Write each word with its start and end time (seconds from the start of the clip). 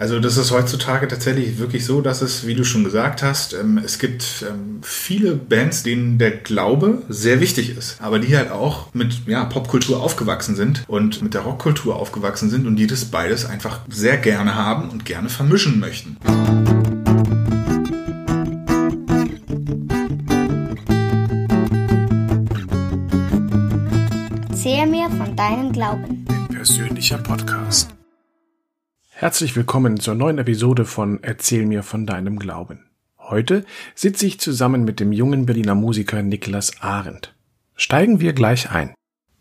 Also 0.00 0.18
das 0.18 0.38
ist 0.38 0.50
heutzutage 0.50 1.08
tatsächlich 1.08 1.58
wirklich 1.58 1.84
so, 1.84 2.00
dass 2.00 2.22
es, 2.22 2.46
wie 2.46 2.54
du 2.54 2.64
schon 2.64 2.84
gesagt 2.84 3.22
hast, 3.22 3.52
ähm, 3.52 3.78
es 3.84 3.98
gibt 3.98 4.46
ähm, 4.48 4.78
viele 4.80 5.34
Bands, 5.34 5.82
denen 5.82 6.16
der 6.16 6.30
Glaube 6.30 7.02
sehr 7.10 7.40
wichtig 7.40 7.76
ist, 7.76 8.00
aber 8.00 8.18
die 8.18 8.34
halt 8.34 8.50
auch 8.50 8.94
mit 8.94 9.26
ja, 9.26 9.44
Popkultur 9.44 10.02
aufgewachsen 10.02 10.56
sind 10.56 10.84
und 10.88 11.20
mit 11.20 11.34
der 11.34 11.42
Rockkultur 11.42 11.96
aufgewachsen 11.96 12.48
sind 12.48 12.66
und 12.66 12.76
die 12.76 12.86
das 12.86 13.04
beides 13.04 13.44
einfach 13.44 13.80
sehr 13.90 14.16
gerne 14.16 14.54
haben 14.54 14.88
und 14.88 15.04
gerne 15.04 15.28
vermischen 15.28 15.78
möchten. 15.80 16.16
Erzähl 24.48 24.86
mir 24.86 25.10
von 25.10 25.36
deinem 25.36 25.72
Glauben. 25.72 26.24
Ein 26.26 26.48
persönlicher 26.48 27.18
Podcast. 27.18 27.90
Herzlich 29.20 29.54
willkommen 29.54 30.00
zur 30.00 30.14
neuen 30.14 30.38
Episode 30.38 30.86
von 30.86 31.22
Erzähl 31.22 31.66
mir 31.66 31.82
von 31.82 32.06
deinem 32.06 32.38
Glauben. 32.38 32.86
Heute 33.18 33.66
sitze 33.94 34.24
ich 34.24 34.40
zusammen 34.40 34.82
mit 34.84 34.98
dem 34.98 35.12
jungen 35.12 35.44
Berliner 35.44 35.74
Musiker 35.74 36.22
Niklas 36.22 36.80
Arendt. 36.80 37.34
Steigen 37.76 38.20
wir 38.20 38.32
gleich 38.32 38.70
ein. 38.70 38.94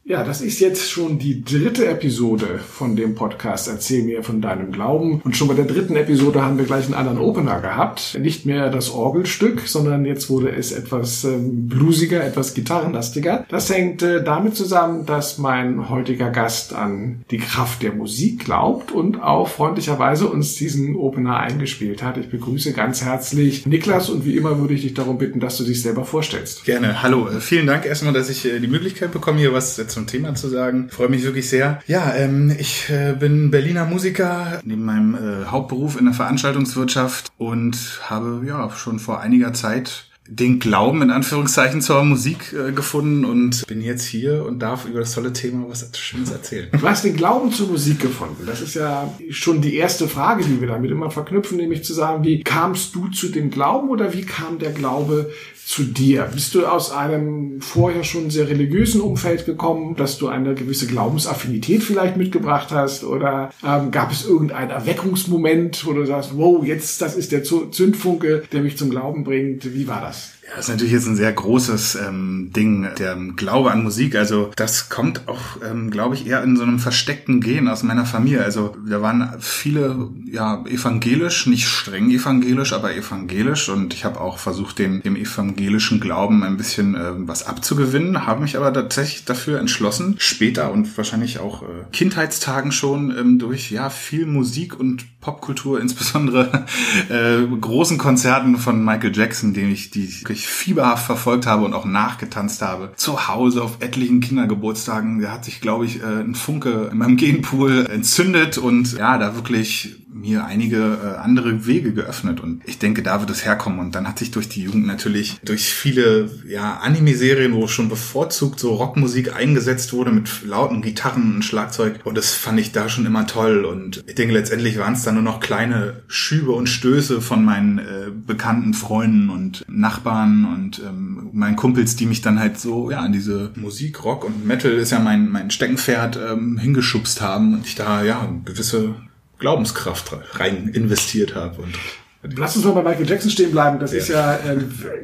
Ja, 0.09 0.23
das 0.23 0.41
ist 0.41 0.59
jetzt 0.59 0.89
schon 0.89 1.19
die 1.19 1.43
dritte 1.43 1.87
Episode 1.87 2.59
von 2.67 2.95
dem 2.95 3.13
Podcast 3.13 3.67
Erzähl 3.67 4.01
mir 4.01 4.23
von 4.23 4.41
deinem 4.41 4.71
Glauben. 4.71 5.21
Und 5.23 5.37
schon 5.37 5.47
bei 5.47 5.53
der 5.53 5.65
dritten 5.65 5.95
Episode 5.95 6.41
haben 6.41 6.57
wir 6.57 6.65
gleich 6.65 6.85
einen 6.85 6.95
anderen 6.95 7.19
Opener 7.19 7.61
gehabt. 7.61 8.17
Nicht 8.19 8.43
mehr 8.43 8.71
das 8.71 8.89
Orgelstück, 8.89 9.67
sondern 9.67 10.05
jetzt 10.05 10.31
wurde 10.31 10.49
es 10.49 10.71
etwas 10.71 11.25
ähm, 11.25 11.67
bluesiger, 11.67 12.23
etwas 12.23 12.55
gitarrenlastiger. 12.55 13.45
Das 13.49 13.69
hängt 13.69 14.01
äh, 14.01 14.23
damit 14.23 14.55
zusammen, 14.55 15.05
dass 15.05 15.37
mein 15.37 15.91
heutiger 15.91 16.31
Gast 16.31 16.73
an 16.73 17.23
die 17.29 17.37
Kraft 17.37 17.83
der 17.83 17.93
Musik 17.93 18.45
glaubt 18.45 18.91
und 18.91 19.21
auch 19.21 19.47
freundlicherweise 19.47 20.27
uns 20.27 20.55
diesen 20.55 20.95
Opener 20.95 21.37
eingespielt 21.37 22.01
hat. 22.01 22.17
Ich 22.17 22.31
begrüße 22.31 22.73
ganz 22.73 23.03
herzlich 23.03 23.67
Niklas 23.67 24.09
und 24.09 24.25
wie 24.25 24.35
immer 24.35 24.57
würde 24.57 24.73
ich 24.73 24.81
dich 24.81 24.95
darum 24.95 25.19
bitten, 25.19 25.39
dass 25.39 25.57
du 25.57 25.65
dich 25.65 25.83
selber 25.83 26.03
vorstellst. 26.03 26.65
Gerne. 26.65 27.03
Hallo. 27.03 27.29
Äh, 27.29 27.41
vielen 27.41 27.67
Dank 27.67 27.85
erstmal, 27.85 28.13
dass 28.13 28.31
ich 28.31 28.43
äh, 28.45 28.59
die 28.59 28.67
Möglichkeit 28.67 29.11
bekomme, 29.11 29.37
hier 29.37 29.53
was 29.53 29.75
zu 29.75 29.98
zum 29.99 30.07
Thema 30.07 30.33
zu 30.33 30.47
sagen. 30.47 30.89
freue 30.89 31.09
mich 31.09 31.23
wirklich 31.23 31.49
sehr. 31.49 31.81
Ja, 31.85 32.13
ähm, 32.15 32.55
ich 32.57 32.89
äh, 32.89 33.13
bin 33.19 33.51
Berliner 33.51 33.85
Musiker 33.85 34.61
neben 34.63 34.85
meinem 34.85 35.15
äh, 35.15 35.45
Hauptberuf 35.45 35.99
in 35.99 36.05
der 36.05 36.13
Veranstaltungswirtschaft 36.13 37.31
und 37.37 37.99
habe 38.03 38.41
ja 38.47 38.69
schon 38.71 38.99
vor 38.99 39.19
einiger 39.19 39.53
Zeit 39.53 40.05
den 40.29 40.59
Glauben 40.59 41.01
in 41.01 41.09
Anführungszeichen 41.09 41.81
zur 41.81 42.03
Musik 42.03 42.53
äh, 42.53 42.71
gefunden 42.71 43.25
und 43.25 43.65
bin 43.65 43.81
jetzt 43.81 44.05
hier 44.05 44.45
und 44.45 44.59
darf 44.59 44.85
über 44.85 44.99
das 44.99 45.13
tolle 45.13 45.33
Thema 45.33 45.67
was 45.67 45.89
Schönes 45.97 46.31
erzählen. 46.31 46.67
Du 46.71 46.87
hast 46.87 47.03
den 47.03 47.15
Glauben 47.15 47.51
zur 47.51 47.67
Musik 47.67 47.99
gefunden. 47.99 48.43
Das 48.45 48.61
ist 48.61 48.75
ja 48.75 49.11
schon 49.31 49.61
die 49.61 49.75
erste 49.75 50.07
Frage, 50.07 50.43
die 50.43 50.61
wir 50.61 50.67
damit 50.67 50.91
immer 50.91 51.09
verknüpfen, 51.09 51.57
nämlich 51.57 51.83
zu 51.83 51.93
sagen, 51.93 52.23
wie 52.23 52.43
kamst 52.43 52.93
du 52.93 53.07
zu 53.07 53.29
dem 53.29 53.49
Glauben 53.49 53.89
oder 53.89 54.13
wie 54.13 54.21
kam 54.21 54.59
der 54.59 54.71
Glaube 54.71 55.31
zu 55.65 55.83
dir? 55.83 56.29
Bist 56.33 56.55
du 56.55 56.65
aus 56.65 56.91
einem 56.91 57.61
vorher 57.61 58.03
schon 58.03 58.29
sehr 58.29 58.49
religiösen 58.49 59.01
Umfeld 59.01 59.45
gekommen, 59.45 59.95
dass 59.95 60.17
du 60.17 60.27
eine 60.27 60.55
gewisse 60.55 60.87
Glaubensaffinität 60.87 61.83
vielleicht 61.83 62.17
mitgebracht 62.17 62.71
hast? 62.71 63.03
Oder 63.03 63.51
ähm, 63.65 63.91
gab 63.91 64.11
es 64.11 64.25
irgendeinen 64.25 64.71
Erweckungsmoment, 64.71 65.85
wo 65.85 65.93
du 65.93 66.05
sagst, 66.05 66.31
wow, 66.35 66.63
jetzt 66.65 67.01
das 67.01 67.15
ist 67.15 67.31
der 67.31 67.43
Zündfunke, 67.43 68.43
der 68.51 68.61
mich 68.61 68.77
zum 68.77 68.89
Glauben 68.89 69.23
bringt? 69.23 69.73
Wie 69.73 69.87
war 69.87 70.01
das? 70.01 70.18
Ja, 70.49 70.55
das 70.55 70.65
ist 70.65 70.71
natürlich 70.71 70.93
jetzt 70.93 71.05
ein 71.05 71.15
sehr 71.15 71.31
großes 71.31 71.95
ähm, 71.95 72.51
Ding, 72.55 72.87
der 72.97 73.15
Glaube 73.35 73.71
an 73.71 73.83
Musik. 73.83 74.15
Also 74.15 74.49
das 74.55 74.89
kommt 74.89 75.27
auch, 75.27 75.39
ähm, 75.69 75.91
glaube 75.91 76.15
ich, 76.15 76.25
eher 76.25 76.41
in 76.41 76.57
so 76.57 76.63
einem 76.63 76.79
versteckten 76.79 77.39
Gen 77.39 77.67
aus 77.67 77.83
meiner 77.83 78.05
Familie. 78.05 78.43
Also 78.43 78.75
da 78.87 78.99
waren 78.99 79.35
viele 79.39 80.09
ja 80.25 80.63
evangelisch, 80.65 81.45
nicht 81.45 81.67
streng 81.67 82.09
evangelisch, 82.09 82.73
aber 82.73 82.95
evangelisch. 82.95 83.69
Und 83.69 83.93
ich 83.93 84.05
habe 84.05 84.19
auch 84.19 84.39
versucht, 84.39 84.79
dem, 84.79 85.03
dem 85.03 85.15
evangelischen 85.15 85.99
Glauben 85.99 86.43
ein 86.43 86.57
bisschen 86.57 86.95
äh, 86.95 87.11
was 87.15 87.45
abzugewinnen, 87.45 88.25
habe 88.25 88.41
mich 88.41 88.57
aber 88.57 88.73
tatsächlich 88.73 89.25
dafür 89.25 89.59
entschlossen, 89.59 90.15
später 90.17 90.71
und 90.71 90.97
wahrscheinlich 90.97 91.37
auch 91.37 91.61
äh, 91.61 91.65
Kindheitstagen 91.91 92.71
schon 92.71 93.15
ähm, 93.15 93.37
durch 93.37 93.69
ja 93.69 93.91
viel 93.91 94.25
Musik 94.25 94.79
und 94.79 95.05
Popkultur, 95.21 95.79
insbesondere 95.79 96.65
äh, 97.09 97.45
großen 97.45 97.97
Konzerten 97.97 98.57
von 98.57 98.83
Michael 98.83 99.15
Jackson, 99.15 99.53
den 99.53 99.71
ich 99.71 99.91
die 99.91 100.07
fieberhaft 100.47 101.05
verfolgt 101.05 101.45
habe 101.45 101.65
und 101.65 101.73
auch 101.73 101.85
nachgetanzt 101.85 102.61
habe. 102.61 102.91
Zu 102.95 103.27
Hause 103.27 103.63
auf 103.63 103.77
etlichen 103.79 104.19
Kindergeburtstagen, 104.19 105.21
da 105.21 105.31
hat 105.31 105.45
sich, 105.45 105.61
glaube 105.61 105.85
ich, 105.85 106.01
äh, 106.01 106.05
ein 106.05 106.35
Funke 106.35 106.89
in 106.91 106.97
meinem 106.97 107.17
Genpool 107.17 107.87
entzündet 107.91 108.57
und 108.57 108.93
ja, 108.97 109.17
da 109.17 109.35
wirklich 109.35 109.97
mir 110.19 110.45
einige 110.45 110.97
äh, 111.03 111.17
andere 111.17 111.65
Wege 111.65 111.93
geöffnet. 111.93 112.39
Und 112.39 112.61
ich 112.65 112.79
denke, 112.79 113.03
da 113.03 113.19
wird 113.19 113.29
es 113.29 113.45
herkommen. 113.45 113.79
Und 113.79 113.95
dann 113.95 114.07
hat 114.07 114.19
sich 114.19 114.31
durch 114.31 114.49
die 114.49 114.63
Jugend 114.63 114.85
natürlich 114.85 115.39
durch 115.43 115.73
viele 115.73 116.29
ja 116.47 116.77
Anime-Serien, 116.77 117.53
wo 117.53 117.67
schon 117.67 117.89
bevorzugt 117.89 118.59
so 118.59 118.75
Rockmusik 118.75 119.35
eingesetzt 119.35 119.93
wurde 119.93 120.11
mit 120.11 120.45
lauten 120.45 120.81
Gitarren 120.81 121.35
und 121.35 121.45
Schlagzeug. 121.45 121.99
Und 122.03 122.17
das 122.17 122.33
fand 122.33 122.59
ich 122.59 122.71
da 122.71 122.89
schon 122.89 123.05
immer 123.05 123.27
toll. 123.27 123.65
Und 123.65 124.03
ich 124.07 124.15
denke, 124.15 124.33
letztendlich 124.33 124.77
waren 124.77 124.93
es 124.93 125.03
dann 125.03 125.15
nur 125.15 125.23
noch 125.23 125.39
kleine 125.39 126.03
Schübe 126.07 126.51
und 126.51 126.67
Stöße 126.67 127.21
von 127.21 127.43
meinen 127.43 127.79
äh, 127.79 128.11
bekannten 128.25 128.73
Freunden 128.73 129.29
und 129.29 129.65
Nachbarn 129.67 130.45
und 130.45 130.79
ähm, 130.79 131.29
meinen 131.33 131.55
Kumpels, 131.55 131.95
die 131.95 132.05
mich 132.05 132.21
dann 132.21 132.39
halt 132.39 132.59
so 132.59 132.91
ja 132.91 132.99
an 132.99 133.13
diese 133.13 133.51
Musik, 133.55 134.03
Rock 134.03 134.25
und 134.25 134.45
Metal 134.45 134.71
ist 134.71 134.91
ja 134.91 134.99
mein 134.99 135.29
mein 135.29 135.51
Steckenpferd 135.51 136.19
ähm, 136.31 136.57
hingeschubst 136.57 137.21
haben 137.21 137.53
und 137.53 137.65
ich 137.65 137.75
da 137.75 138.03
ja 138.03 138.29
gewisse 138.45 138.95
Glaubenskraft 139.39 140.11
rein 140.39 140.67
investiert 140.67 141.33
habe 141.35 141.61
und 141.61 141.75
Lass 142.21 142.57
uns 142.57 142.65
mal 142.65 142.71
bei 142.71 142.83
Michael 142.83 143.07
Jackson 143.07 143.31
stehen 143.31 143.51
bleiben. 143.51 143.79
Das 143.79 143.93
ja. 143.93 143.97
ist 143.97 144.09
ja, 144.09 144.35
äh, 144.35 144.57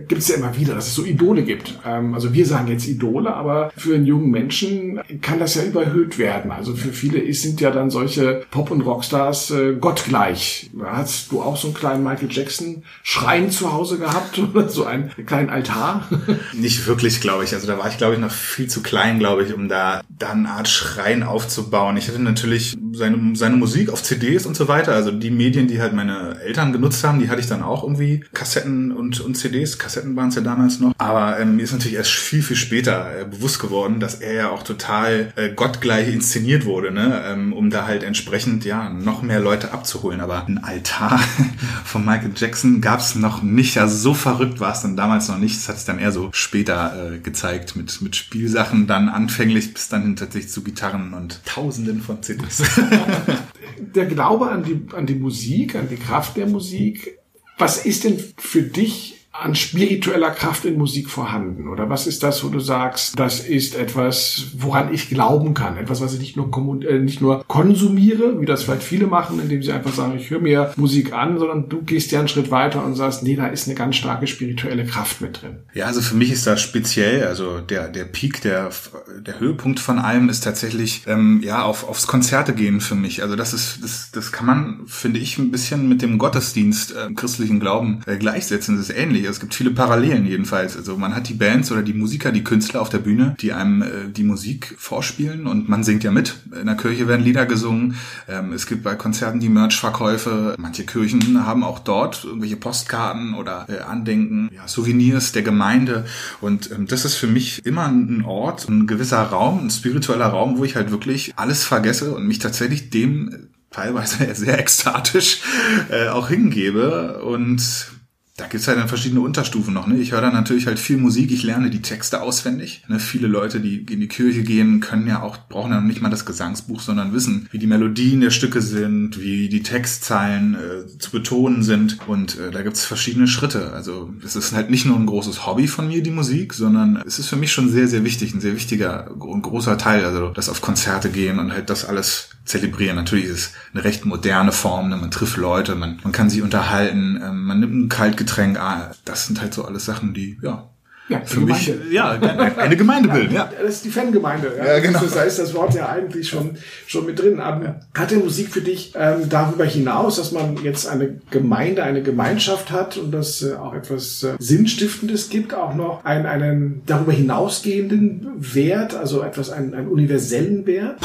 gibt 0.05 0.21
es 0.21 0.27
ja 0.27 0.35
immer 0.35 0.55
wieder, 0.57 0.75
dass 0.75 0.87
es 0.87 0.95
so 0.95 1.05
Idole 1.05 1.43
gibt. 1.43 1.73
Ähm, 1.85 2.13
also 2.13 2.33
wir 2.33 2.45
sagen 2.45 2.67
jetzt 2.67 2.87
Idole, 2.87 3.33
aber 3.33 3.71
für 3.77 3.95
einen 3.95 4.05
jungen 4.05 4.31
Menschen 4.31 4.99
kann 5.21 5.39
das 5.39 5.55
ja 5.55 5.63
überhöht 5.63 6.17
werden. 6.17 6.51
Also 6.51 6.75
für 6.75 6.91
viele 6.91 7.19
ist, 7.19 7.41
sind 7.41 7.61
ja 7.61 7.71
dann 7.71 7.89
solche 7.89 8.43
Pop- 8.51 8.69
und 8.69 8.81
Rockstars 8.81 9.51
äh, 9.51 9.75
gottgleich. 9.79 10.69
Hast 10.83 11.31
du 11.31 11.41
auch 11.41 11.55
so 11.55 11.67
einen 11.67 11.75
kleinen 11.75 12.03
Michael 12.03 12.27
Jackson 12.29 12.83
Schrein 13.01 13.49
zu 13.49 13.71
Hause 13.71 13.97
gehabt 13.97 14.37
oder 14.53 14.67
so 14.67 14.83
einen 14.83 15.09
kleinen 15.25 15.49
Altar? 15.49 16.09
Nicht 16.53 16.85
wirklich, 16.85 17.21
glaube 17.21 17.45
ich. 17.45 17.53
Also 17.53 17.65
da 17.65 17.77
war 17.77 17.87
ich, 17.87 17.97
glaube 17.97 18.15
ich, 18.15 18.19
noch 18.19 18.31
viel 18.31 18.67
zu 18.67 18.83
klein, 18.83 19.19
glaube 19.19 19.45
ich, 19.45 19.53
um 19.53 19.69
da, 19.69 20.01
da 20.09 20.31
eine 20.31 20.49
Art 20.49 20.67
Schrein 20.67 21.23
aufzubauen. 21.23 21.95
Ich 21.95 22.09
hatte 22.09 22.21
natürlich 22.21 22.75
seine, 22.91 23.35
seine 23.37 23.55
Musik 23.55 23.89
auf 23.89 24.03
CDs 24.03 24.45
und 24.45 24.57
so 24.57 24.67
weiter. 24.67 24.93
Also 24.93 25.11
die 25.11 25.31
Medien, 25.31 25.69
die 25.69 25.79
halt 25.79 25.93
meine 25.93 26.41
Eltern 26.41 26.73
genutzt 26.73 27.04
haben, 27.07 27.19
die 27.19 27.29
hatte 27.29 27.41
ich 27.41 27.47
dann 27.47 27.63
auch 27.63 27.83
irgendwie. 27.83 28.23
Kassetten 28.33 28.91
und, 28.91 29.19
und 29.21 29.35
CDs, 29.35 29.77
Kassetten 29.77 30.15
waren 30.15 30.29
es 30.29 30.35
ja 30.35 30.41
damals 30.41 30.79
noch. 30.79 30.93
Aber 30.97 31.39
ähm, 31.39 31.55
mir 31.55 31.63
ist 31.63 31.73
natürlich 31.73 31.97
erst 31.97 32.11
viel, 32.11 32.41
viel 32.41 32.55
später 32.55 33.21
äh, 33.21 33.25
bewusst 33.25 33.59
geworden, 33.59 33.99
dass 33.99 34.15
er 34.15 34.33
ja 34.33 34.49
auch 34.49 34.63
total 34.63 35.33
äh, 35.35 35.49
gottgleich 35.49 36.11
inszeniert 36.13 36.65
wurde, 36.65 36.91
ne? 36.91 37.23
Ähm, 37.25 37.53
um 37.53 37.69
da 37.69 37.85
halt 37.85 38.03
entsprechend 38.03 38.65
ja 38.65 38.89
noch 38.89 39.21
mehr 39.21 39.39
Leute 39.39 39.71
abzuholen. 39.71 40.21
Aber 40.21 40.45
ein 40.45 40.63
Altar 40.63 41.19
von 41.85 42.05
Michael 42.05 42.31
Jackson 42.35 42.81
gab 42.81 42.99
es 42.99 43.15
noch 43.15 43.41
nicht. 43.41 43.77
Also 43.77 43.95
so 43.97 44.13
verrückt 44.13 44.59
war 44.59 44.73
es 44.73 44.81
dann 44.81 44.95
damals 44.95 45.27
noch 45.27 45.37
nicht. 45.37 45.57
Das 45.57 45.69
hat 45.69 45.77
es 45.77 45.85
dann 45.85 45.99
eher 45.99 46.11
so 46.11 46.29
später 46.33 47.13
äh, 47.13 47.19
gezeigt 47.19 47.75
mit, 47.75 48.01
mit 48.01 48.15
Spielsachen, 48.15 48.87
dann 48.87 49.09
anfänglich 49.09 49.73
bis 49.73 49.89
dann 49.89 50.15
tatsächlich 50.15 50.51
zu 50.51 50.63
Gitarren 50.63 51.13
und 51.13 51.41
Tausenden 51.45 52.01
von 52.01 52.21
CDs. 52.21 52.63
der 53.95 54.05
Glaube 54.05 54.49
an 54.49 54.63
die, 54.63 54.81
an 54.93 55.05
die 55.05 55.15
Musik, 55.15 55.75
an 55.75 55.89
die 55.89 55.97
Kraft 55.97 56.37
der 56.37 56.47
Musik, 56.47 57.19
was 57.57 57.85
ist 57.85 58.03
denn 58.03 58.21
für 58.37 58.61
dich 58.61 59.24
an 59.41 59.55
spiritueller 59.55 60.31
Kraft 60.31 60.65
in 60.65 60.77
Musik 60.77 61.09
vorhanden? 61.09 61.67
Oder 61.67 61.89
was 61.89 62.07
ist 62.07 62.23
das, 62.23 62.43
wo 62.43 62.49
du 62.49 62.59
sagst, 62.59 63.19
das 63.19 63.39
ist 63.39 63.75
etwas, 63.75 64.47
woran 64.57 64.93
ich 64.93 65.09
glauben 65.09 65.53
kann? 65.53 65.77
Etwas, 65.77 66.01
was 66.01 66.13
ich 66.13 66.19
nicht 66.19 66.37
nur, 66.37 66.49
äh, 66.83 66.99
nicht 66.99 67.21
nur 67.21 67.43
konsumiere, 67.47 68.39
wie 68.39 68.45
das 68.45 68.63
vielleicht 68.63 68.83
viele 68.83 69.07
machen, 69.07 69.39
indem 69.39 69.61
sie 69.61 69.71
einfach 69.71 69.93
sagen, 69.93 70.17
ich 70.17 70.29
höre 70.29 70.39
mir 70.39 70.73
Musik 70.77 71.13
an, 71.13 71.37
sondern 71.37 71.69
du 71.69 71.81
gehst 71.81 72.11
ja 72.11 72.19
einen 72.19 72.27
Schritt 72.27 72.51
weiter 72.51 72.83
und 72.83 72.95
sagst, 72.95 73.23
nee, 73.23 73.35
da 73.35 73.47
ist 73.47 73.67
eine 73.67 73.75
ganz 73.75 73.97
starke 73.97 74.27
spirituelle 74.27 74.85
Kraft 74.85 75.21
mit 75.21 75.41
drin. 75.41 75.57
Ja, 75.73 75.85
also 75.85 76.01
für 76.01 76.15
mich 76.15 76.31
ist 76.31 76.47
das 76.47 76.61
speziell, 76.61 77.25
also 77.25 77.59
der, 77.59 77.89
der 77.89 78.05
Peak, 78.05 78.41
der, 78.41 78.69
der 79.19 79.39
Höhepunkt 79.39 79.79
von 79.79 79.99
allem 79.99 80.29
ist 80.29 80.43
tatsächlich, 80.43 81.03
ähm, 81.07 81.41
ja, 81.43 81.63
auf, 81.63 81.87
aufs 81.87 82.07
Konzerte 82.07 82.53
gehen 82.53 82.79
für 82.79 82.95
mich. 82.95 83.21
Also 83.21 83.35
das 83.35 83.53
ist, 83.53 83.83
das, 83.83 84.11
das 84.11 84.31
kann 84.31 84.45
man, 84.45 84.81
finde 84.87 85.19
ich, 85.19 85.37
ein 85.37 85.51
bisschen 85.51 85.89
mit 85.89 86.01
dem 86.01 86.17
Gottesdienst 86.17 86.93
äh, 86.93 87.13
christlichen 87.13 87.59
Glauben 87.59 88.01
äh, 88.05 88.17
gleichsetzen. 88.17 88.77
Das 88.77 88.89
ist 88.89 88.95
ähnlich 88.95 89.24
ähnlich. 89.25 89.35
Es 89.35 89.39
gibt 89.39 89.53
viele 89.53 89.71
Parallelen 89.71 90.25
jedenfalls. 90.25 90.77
Also 90.77 90.97
man 90.97 91.15
hat 91.15 91.29
die 91.29 91.33
Bands 91.33 91.71
oder 91.71 91.81
die 91.81 91.93
Musiker, 91.93 92.31
die 92.31 92.43
Künstler 92.43 92.81
auf 92.81 92.89
der 92.89 92.99
Bühne, 92.99 93.35
die 93.39 93.53
einem 93.53 93.81
äh, 93.81 93.87
die 94.09 94.23
Musik 94.23 94.75
vorspielen 94.77 95.47
und 95.47 95.67
man 95.67 95.83
singt 95.83 96.03
ja 96.03 96.11
mit. 96.11 96.35
In 96.59 96.67
der 96.67 96.75
Kirche 96.75 97.07
werden 97.07 97.23
Lieder 97.23 97.45
gesungen. 97.45 97.95
Ähm, 98.27 98.53
es 98.53 98.67
gibt 98.67 98.83
bei 98.83 98.95
Konzerten 98.95 99.39
die 99.39 99.49
Merch-Verkäufe. 99.49 100.55
Manche 100.57 100.85
Kirchen 100.85 101.45
haben 101.45 101.63
auch 101.63 101.79
dort 101.79 102.23
irgendwelche 102.23 102.57
Postkarten 102.57 103.33
oder 103.33 103.65
äh, 103.69 103.79
Andenken, 103.79 104.49
ja, 104.53 104.67
Souvenirs 104.67 105.31
der 105.31 105.43
Gemeinde. 105.43 106.05
Und 106.41 106.71
ähm, 106.71 106.87
das 106.87 107.05
ist 107.05 107.15
für 107.15 107.27
mich 107.27 107.65
immer 107.65 107.87
ein 107.87 108.23
Ort, 108.25 108.67
ein 108.69 108.87
gewisser 108.87 109.21
Raum, 109.21 109.65
ein 109.65 109.69
spiritueller 109.69 110.27
Raum, 110.27 110.57
wo 110.57 110.63
ich 110.63 110.75
halt 110.75 110.91
wirklich 110.91 111.33
alles 111.35 111.63
vergesse 111.63 112.13
und 112.13 112.27
mich 112.27 112.39
tatsächlich 112.39 112.89
dem 112.89 113.49
teilweise 113.71 114.27
sehr 114.33 114.57
ekstatisch 114.57 115.41
äh, 115.89 116.07
auch 116.07 116.29
hingebe 116.29 117.21
und 117.23 117.61
da 118.37 118.47
gibt's 118.47 118.67
halt 118.67 118.77
dann 118.77 118.89
verschiedene 118.89 119.21
Unterstufen 119.21 119.73
noch. 119.73 119.87
Ne? 119.87 119.97
Ich 119.97 120.11
höre 120.11 120.19
dann 120.19 120.33
natürlich 120.33 120.67
halt 120.67 120.77
viel 120.77 120.97
Musik, 120.97 121.31
ich 121.31 121.43
lerne 121.43 121.69
die 121.69 121.81
Texte 121.81 122.21
auswendig. 122.21 122.83
Ne? 122.89 122.99
Viele 122.99 123.27
Leute, 123.27 123.61
die 123.61 123.77
in 123.77 124.01
die 124.01 124.09
Kirche 124.09 124.43
gehen, 124.43 124.81
können 124.81 125.07
ja 125.07 125.21
auch, 125.21 125.37
brauchen 125.47 125.71
ja 125.71 125.79
nicht 125.79 126.01
mal 126.01 126.09
das 126.09 126.25
Gesangsbuch, 126.25 126.81
sondern 126.81 127.13
wissen, 127.13 127.47
wie 127.51 127.59
die 127.59 127.67
Melodien 127.67 128.19
der 128.19 128.31
Stücke 128.31 128.61
sind, 128.61 129.21
wie 129.21 129.47
die 129.47 129.63
Textzeilen 129.63 130.55
äh, 130.55 130.97
zu 130.99 131.11
betonen 131.11 131.63
sind. 131.63 131.97
Und 132.07 132.37
äh, 132.37 132.51
da 132.51 132.61
gibt's 132.61 132.83
verschiedene 132.83 133.27
Schritte. 133.27 133.71
Also 133.71 134.13
es 134.21 134.35
ist 134.35 134.51
halt 134.51 134.69
nicht 134.69 134.85
nur 134.85 134.97
ein 134.97 135.05
großes 135.05 135.45
Hobby 135.45 135.67
von 135.67 135.87
mir, 135.87 136.03
die 136.03 136.11
Musik, 136.11 136.53
sondern 136.53 137.01
es 137.07 137.19
ist 137.19 137.29
für 137.29 137.37
mich 137.37 137.53
schon 137.53 137.69
sehr, 137.69 137.87
sehr 137.87 138.03
wichtig, 138.03 138.33
ein 138.33 138.41
sehr 138.41 138.55
wichtiger 138.55 139.11
und 139.17 139.43
großer 139.43 139.77
Teil. 139.77 140.03
Also 140.03 140.31
das 140.31 140.49
auf 140.49 140.59
Konzerte 140.59 141.09
gehen 141.09 141.39
und 141.39 141.53
halt 141.53 141.69
das 141.69 141.85
alles 141.85 142.31
zelebrieren. 142.43 142.95
Natürlich 142.95 143.25
ist 143.25 143.31
es 143.31 143.51
eine 143.73 143.83
recht 143.83 144.05
moderne 144.05 144.51
Form, 144.51 144.89
ne? 144.89 144.97
man 144.97 145.11
trifft 145.11 145.37
Leute, 145.37 145.75
man, 145.75 145.99
man 146.03 146.11
kann 146.11 146.29
sie 146.29 146.41
unterhalten, 146.41 147.19
ähm, 147.23 147.43
man 147.43 147.59
nimmt 147.59 147.73
ein 147.73 147.89
Kalt 147.89 148.17
Getränk, 148.25 148.59
ah, 148.59 148.91
das 149.05 149.27
sind 149.27 149.41
halt 149.41 149.53
so 149.53 149.65
alles 149.65 149.85
Sachen, 149.85 150.13
die, 150.13 150.37
ja, 150.41 150.69
ja, 151.07 151.21
für 151.23 151.41
mich, 151.41 151.71
ja, 151.91 152.13
eine 152.57 152.75
Gemeinde 152.75 153.09
bilden, 153.09 153.35
ja. 153.35 153.47
Das 153.61 153.75
ist 153.75 153.85
die 153.85 153.91
Fangemeinde. 153.91 154.53
Ja, 154.57 154.65
ja 154.65 154.79
genau. 154.79 154.99
Das 154.99 155.15
heißt, 155.15 155.37
das 155.37 155.53
Wort 155.53 155.75
ja 155.75 155.87
eigentlich 155.87 156.27
schon, 156.27 156.57
schon 156.87 157.05
mit 157.05 157.19
drin. 157.19 157.39
Aber 157.39 157.81
hat 157.95 158.09
die 158.09 158.15
Musik 158.15 158.49
für 158.49 158.61
dich 158.61 158.93
ähm, 158.97 159.29
darüber 159.29 159.65
hinaus, 159.65 160.15
dass 160.15 160.31
man 160.31 160.57
jetzt 160.63 160.87
eine 160.87 161.21
Gemeinde, 161.29 161.83
eine 161.83 162.01
Gemeinschaft 162.01 162.71
hat 162.71 162.97
und 162.97 163.11
das 163.11 163.43
äh, 163.43 163.53
auch 163.53 163.75
etwas 163.75 164.23
äh, 164.23 164.33
Sinnstiftendes 164.39 165.29
gibt, 165.29 165.53
auch 165.53 165.75
noch 165.75 166.03
einen, 166.05 166.25
einen 166.25 166.81
darüber 166.87 167.11
hinausgehenden 167.11 168.31
Wert, 168.37 168.95
also 168.95 169.21
etwas, 169.21 169.51
einen, 169.51 169.75
einen 169.75 169.87
universellen 169.87 170.65
Wert? 170.65 170.97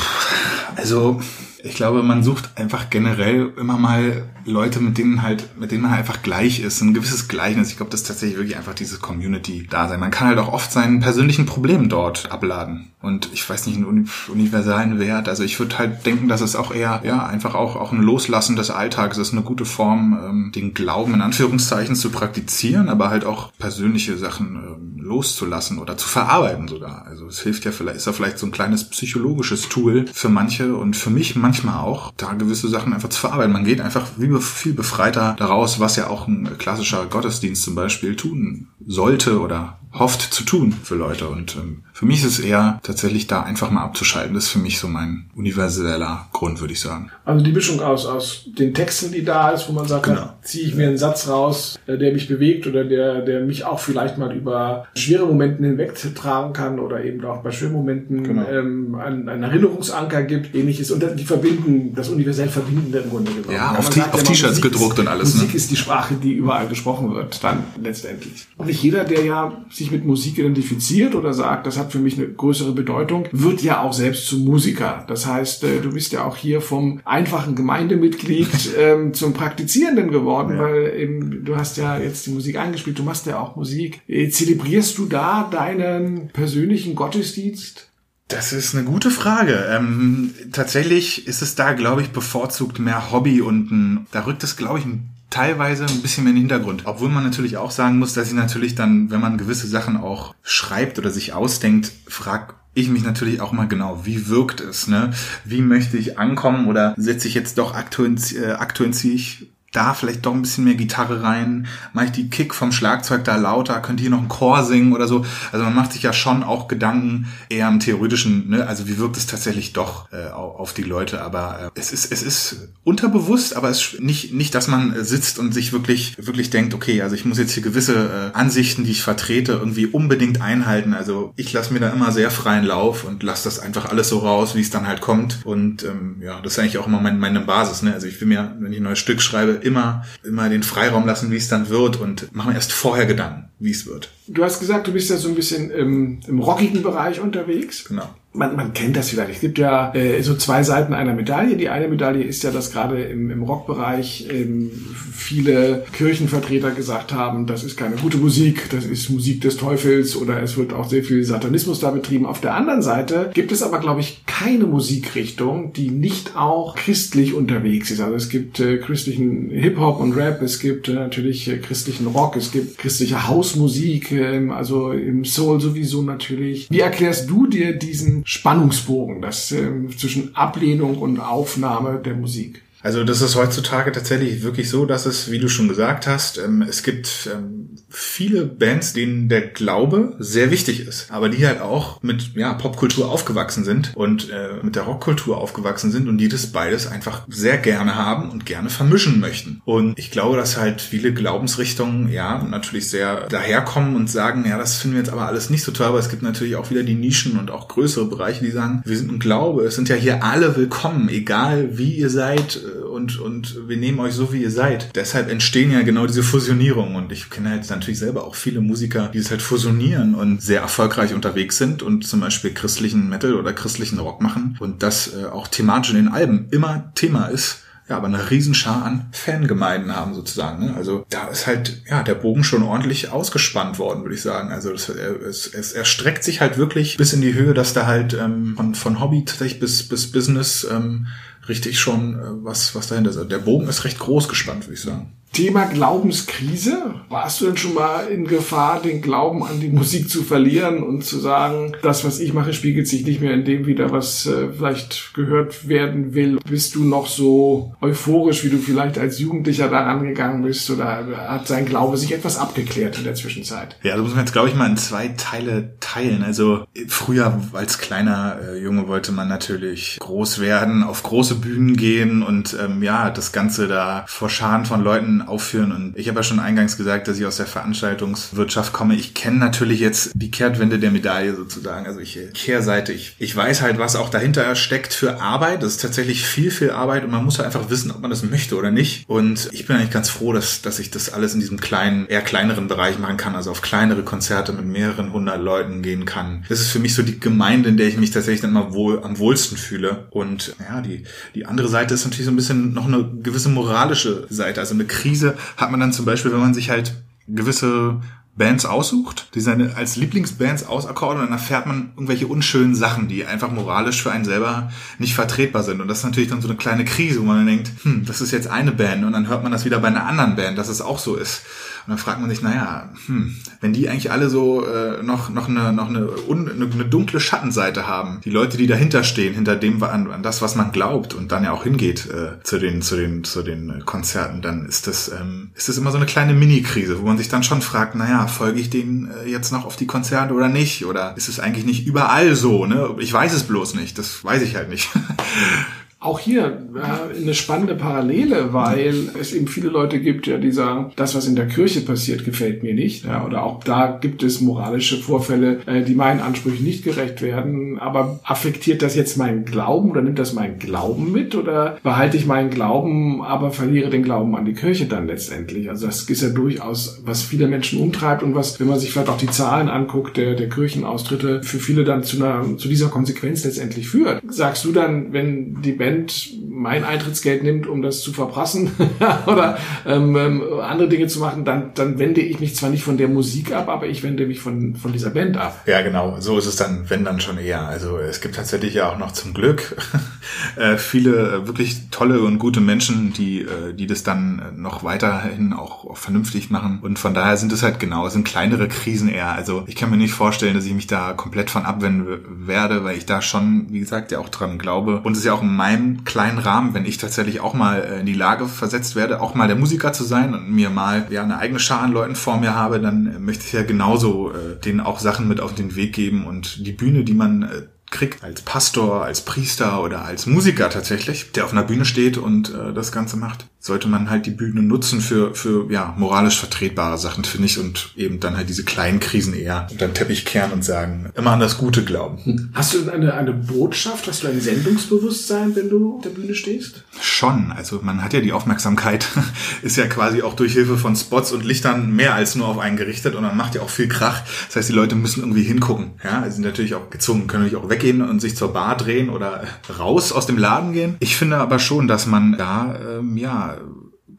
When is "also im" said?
174.51-175.25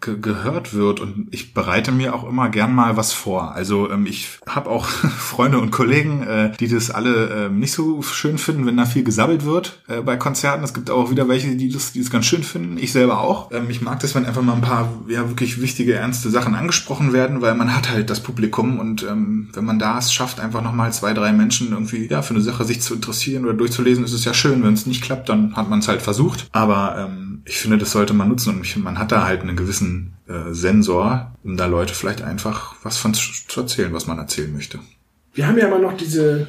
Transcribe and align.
ge 0.02 0.18
gehört 0.20 0.74
wird 0.74 1.00
und 1.00 1.28
ich 1.32 1.54
bereite 1.54 1.92
mir 1.92 2.14
auch 2.14 2.28
immer 2.28 2.50
gern 2.50 2.74
mal 2.74 2.98
was 2.98 3.14
vor. 3.14 3.54
Also 3.54 3.90
ähm, 3.90 4.06
ich 4.06 4.40
habe 4.48 4.70
auch 4.70 4.86
Freunde 5.20 5.60
und 5.60 5.72
Kollegen, 5.72 6.24
äh, 6.24 6.52
die 6.60 6.68
das 6.68 6.92
alle 6.92 7.46
äh, 7.46 7.50
nicht 7.50 7.72
so 7.72 8.02
schön 8.02 8.38
finden, 8.38 8.66
wenn 8.66 8.78
da 8.78 8.86
viel 8.86 9.04
gesabbelt 9.04 9.46
wird 9.46 9.82
äh, 9.88 10.02
bei 10.02 10.18
Konzerten. 10.18 10.64
Es 10.64 10.74
gibt 10.74 10.90
auch 10.90 11.12
wieder 11.12 11.28
welche, 11.28 11.56
die 11.56 11.70
das, 11.70 11.94
die 11.94 12.00
das 12.00 12.10
ganz 12.10 12.26
schön 12.26 12.44
finden. 12.44 12.78
Ich 12.78 12.92
selber 12.92 13.22
auch. 13.22 13.52
Ähm, 13.52 13.70
ich 13.70 13.82
mag 13.82 14.00
das, 14.00 14.16
wenn 14.16 14.26
einfach 14.26 14.42
mal 14.42 14.54
ein 14.54 14.62
paar 14.62 14.92
ja 15.08 15.28
wirklich 15.30 15.62
wichtige, 15.62 15.94
ernste 15.94 16.30
Sachen 16.30 16.56
angesprochen 16.56 17.14
werden, 17.14 17.42
weil 17.42 17.56
man 17.56 17.76
hat 17.76 17.90
halt 17.90 18.10
das 18.10 18.22
Publikum 18.22 18.80
und 18.80 19.04
ähm, 19.04 19.50
wenn 19.54 19.66
man 19.66 19.80
da 19.80 19.98
es 19.98 20.14
schafft, 20.14 20.40
einfach 20.40 20.62
nochmal 20.62 20.92
zwei, 20.94 21.14
drei 21.14 21.32
Menschen 21.32 21.72
irgendwie 21.72 22.08
ja 22.08 22.22
für 22.22 22.34
eine 22.34 22.44
Sache 22.44 22.66
sich 22.66 22.82
zu 22.82 22.96
interessieren 22.96 23.46
oder 23.46 23.54
durchzulesen, 23.54 24.04
ist 24.04 24.14
es 24.14 24.26
ja 24.26 24.34
schön. 24.34 24.64
Wenn 24.64 24.74
es 24.74 24.86
nicht 24.86 25.04
klappt, 25.04 25.30
dann 25.30 25.56
hat 25.56 25.70
man 25.70 25.80
es 25.80 25.88
halt 25.88 26.02
versucht. 26.02 26.48
Aber 26.52 26.96
ähm, 26.98 27.31
ich 27.46 27.58
finde, 27.58 27.78
das 27.78 27.92
sollte 27.92 28.14
man 28.14 28.30
nutzen 28.30 28.56
und 28.56 28.66
ich, 28.66 28.76
man 28.78 29.00
hat 29.00 29.12
da 29.12 29.26
halt 29.26 29.42
einen 29.42 29.56
gewissen 29.56 30.14
äh, 30.28 30.54
Sensor, 30.54 31.36
um 31.44 31.58
da 31.58 31.66
Leute 31.66 31.94
vielleicht 31.94 32.22
einfach 32.22 32.76
was 32.84 32.98
von 32.98 33.14
zu 33.14 33.60
erzählen, 33.60 33.94
was 33.94 34.08
man 34.08 34.18
erzählen 34.18 34.52
möchte. 34.54 34.80
Wir 35.34 35.48
haben 35.48 35.58
ja 35.58 35.68
immer 35.68 35.80
noch 35.80 35.96
diese 35.96 36.48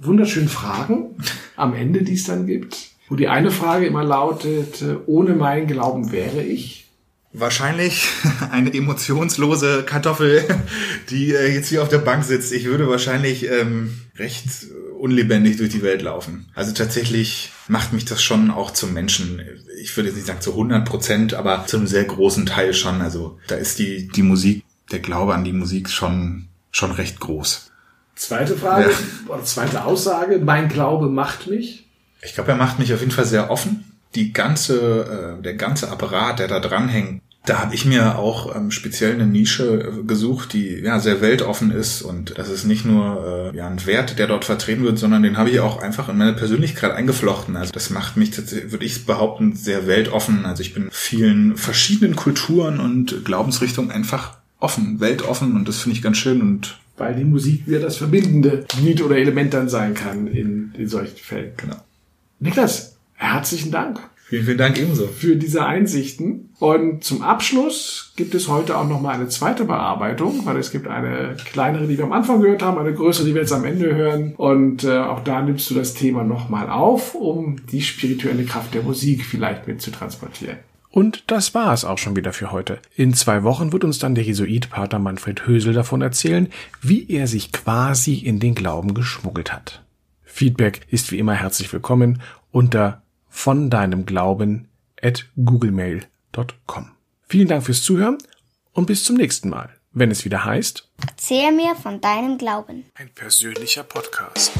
wunderschönen 0.00 0.48
Fragen 0.48 1.16
am 1.56 1.74
Ende, 1.74 2.02
die 2.02 2.14
es 2.14 2.24
dann 2.24 2.46
gibt, 2.46 2.90
wo 3.08 3.16
die 3.16 3.28
eine 3.28 3.50
Frage 3.50 3.86
immer 3.86 4.04
lautet, 4.04 4.82
äh, 4.82 4.96
ohne 5.06 5.34
meinen 5.34 5.66
Glauben 5.66 6.12
wäre 6.12 6.42
ich. 6.42 6.88
Wahrscheinlich 7.32 8.08
eine 8.50 8.72
emotionslose 8.72 9.84
Kartoffel, 9.84 10.44
die 11.10 11.32
äh, 11.32 11.54
jetzt 11.54 11.68
hier 11.68 11.82
auf 11.82 11.88
der 11.88 11.98
Bank 11.98 12.24
sitzt. 12.24 12.52
Ich 12.52 12.64
würde 12.64 12.88
wahrscheinlich 12.88 13.48
ähm, 13.50 13.98
recht 14.16 14.66
unlebendig 14.98 15.56
durch 15.56 15.70
die 15.70 15.82
Welt 15.82 16.02
laufen. 16.02 16.46
Also 16.54 16.72
tatsächlich 16.72 17.50
macht 17.68 17.92
mich 17.92 18.04
das 18.04 18.22
schon 18.22 18.50
auch 18.50 18.70
zum 18.72 18.92
Menschen. 18.92 19.40
Ich 19.80 19.96
würde 19.96 20.08
jetzt 20.08 20.16
nicht 20.16 20.26
sagen 20.26 20.40
zu 20.40 20.52
100 20.52 20.84
Prozent, 20.86 21.34
aber 21.34 21.66
zu 21.66 21.76
einem 21.76 21.86
sehr 21.86 22.04
großen 22.04 22.46
Teil 22.46 22.74
schon. 22.74 23.00
Also 23.00 23.38
da 23.46 23.56
ist 23.56 23.78
die, 23.78 24.08
die 24.08 24.22
Musik, 24.22 24.64
der 24.90 25.00
Glaube 25.00 25.34
an 25.34 25.44
die 25.44 25.52
Musik 25.52 25.88
schon, 25.88 26.48
schon 26.70 26.92
recht 26.92 27.20
groß. 27.20 27.70
Zweite 28.14 28.56
Frage, 28.56 28.90
ja. 28.90 29.32
oder 29.32 29.44
zweite 29.44 29.84
Aussage, 29.84 30.38
mein 30.38 30.68
Glaube 30.68 31.08
macht 31.08 31.46
mich? 31.46 31.86
Ich 32.20 32.34
glaube, 32.34 32.50
er 32.50 32.56
macht 32.56 32.78
mich 32.78 32.92
auf 32.92 33.00
jeden 33.00 33.12
Fall 33.12 33.26
sehr 33.26 33.50
offen. 33.50 33.84
Die 34.14 34.32
ganze, 34.32 35.36
äh, 35.38 35.42
der 35.42 35.54
ganze 35.54 35.90
Apparat, 35.90 36.40
der 36.40 36.48
da 36.48 36.58
dranhängt, 36.58 37.22
Da 37.48 37.60
habe 37.60 37.74
ich 37.74 37.86
mir 37.86 38.18
auch 38.18 38.54
ähm, 38.54 38.70
speziell 38.70 39.14
eine 39.14 39.26
Nische 39.26 40.02
gesucht, 40.06 40.52
die 40.52 40.80
ja 40.80 41.00
sehr 41.00 41.22
weltoffen 41.22 41.70
ist 41.70 42.02
und 42.02 42.36
das 42.36 42.50
ist 42.50 42.66
nicht 42.66 42.84
nur 42.84 43.52
äh, 43.54 43.56
ja 43.56 43.66
ein 43.66 43.86
Wert, 43.86 44.18
der 44.18 44.26
dort 44.26 44.44
vertreten 44.44 44.82
wird, 44.82 44.98
sondern 44.98 45.22
den 45.22 45.38
habe 45.38 45.48
ich 45.48 45.60
auch 45.60 45.80
einfach 45.80 46.10
in 46.10 46.18
meine 46.18 46.34
Persönlichkeit 46.34 46.92
eingeflochten. 46.92 47.56
Also 47.56 47.72
das 47.72 47.88
macht 47.88 48.18
mich, 48.18 48.36
würde 48.70 48.84
ich 48.84 49.06
behaupten, 49.06 49.56
sehr 49.56 49.86
weltoffen. 49.86 50.44
Also 50.44 50.60
ich 50.60 50.74
bin 50.74 50.88
vielen 50.90 51.56
verschiedenen 51.56 52.16
Kulturen 52.16 52.80
und 52.80 53.24
Glaubensrichtungen 53.24 53.90
einfach 53.90 54.36
offen, 54.60 55.00
weltoffen 55.00 55.56
und 55.56 55.68
das 55.68 55.80
finde 55.80 55.96
ich 55.96 56.02
ganz 56.02 56.18
schön 56.18 56.42
und 56.42 56.78
weil 56.98 57.14
die 57.14 57.24
Musik 57.24 57.66
wieder 57.66 57.80
das 57.80 57.96
verbindende 57.96 58.66
Glied 58.68 59.00
oder 59.00 59.16
Element 59.16 59.54
dann 59.54 59.70
sein 59.70 59.94
kann 59.94 60.26
in, 60.26 60.74
in 60.76 60.88
solchen 60.88 61.16
Fällen. 61.16 61.52
Genau. 61.56 61.76
Niklas, 62.40 62.96
herzlichen 63.14 63.70
Dank. 63.70 64.00
Vielen, 64.28 64.44
vielen 64.44 64.58
Dank 64.58 64.78
ebenso. 64.78 65.06
Für 65.06 65.36
diese 65.36 65.64
Einsichten. 65.64 66.50
Und 66.58 67.02
zum 67.02 67.22
Abschluss 67.22 68.12
gibt 68.14 68.34
es 68.34 68.46
heute 68.46 68.76
auch 68.76 68.86
nochmal 68.86 69.14
eine 69.14 69.28
zweite 69.28 69.64
Bearbeitung, 69.64 70.44
weil 70.44 70.58
es 70.58 70.70
gibt 70.70 70.86
eine 70.86 71.34
kleinere, 71.46 71.86
die 71.86 71.96
wir 71.96 72.04
am 72.04 72.12
Anfang 72.12 72.42
gehört 72.42 72.62
haben, 72.62 72.76
eine 72.76 72.92
größere, 72.92 73.24
die 73.26 73.32
wir 73.32 73.40
jetzt 73.40 73.54
am 73.54 73.64
Ende 73.64 73.94
hören. 73.94 74.34
Und 74.36 74.84
äh, 74.84 74.98
auch 74.98 75.24
da 75.24 75.40
nimmst 75.40 75.70
du 75.70 75.74
das 75.74 75.94
Thema 75.94 76.24
nochmal 76.24 76.68
auf, 76.68 77.14
um 77.14 77.56
die 77.72 77.80
spirituelle 77.80 78.44
Kraft 78.44 78.74
der 78.74 78.82
Musik 78.82 79.24
vielleicht 79.24 79.66
mit 79.66 79.80
zu 79.80 79.90
transportieren. 79.90 80.58
Und 80.90 81.24
das 81.28 81.54
war 81.54 81.72
es 81.72 81.86
auch 81.86 81.96
schon 81.96 82.14
wieder 82.14 82.34
für 82.34 82.52
heute. 82.52 82.80
In 82.96 83.14
zwei 83.14 83.44
Wochen 83.44 83.72
wird 83.72 83.84
uns 83.84 83.98
dann 83.98 84.14
der 84.14 84.24
Jesuit 84.24 84.68
Pater 84.68 84.98
Manfred 84.98 85.46
Hösel 85.46 85.72
davon 85.72 86.02
erzählen, 86.02 86.48
wie 86.82 87.10
er 87.10 87.28
sich 87.28 87.50
quasi 87.50 88.16
in 88.16 88.40
den 88.40 88.54
Glauben 88.54 88.92
geschmuggelt 88.92 89.54
hat. 89.54 89.82
Feedback 90.22 90.82
ist 90.90 91.12
wie 91.12 91.18
immer 91.18 91.34
herzlich 91.34 91.72
willkommen 91.72 92.20
unter 92.52 93.02
von 93.38 93.70
deinem 93.70 94.04
Glauben 94.04 94.68
at 95.00 95.26
googlemail.com. 95.36 96.90
Vielen 97.28 97.46
Dank 97.46 97.64
fürs 97.64 97.82
Zuhören 97.82 98.18
und 98.72 98.86
bis 98.86 99.04
zum 99.04 99.16
nächsten 99.16 99.48
Mal, 99.48 99.70
wenn 99.92 100.10
es 100.10 100.24
wieder 100.24 100.44
heißt 100.44 100.90
Erzähl 101.06 101.52
mir 101.52 101.76
von 101.76 102.00
deinem 102.00 102.36
Glauben. 102.36 102.86
Ein 102.94 103.10
persönlicher 103.14 103.84
Podcast. 103.84 104.50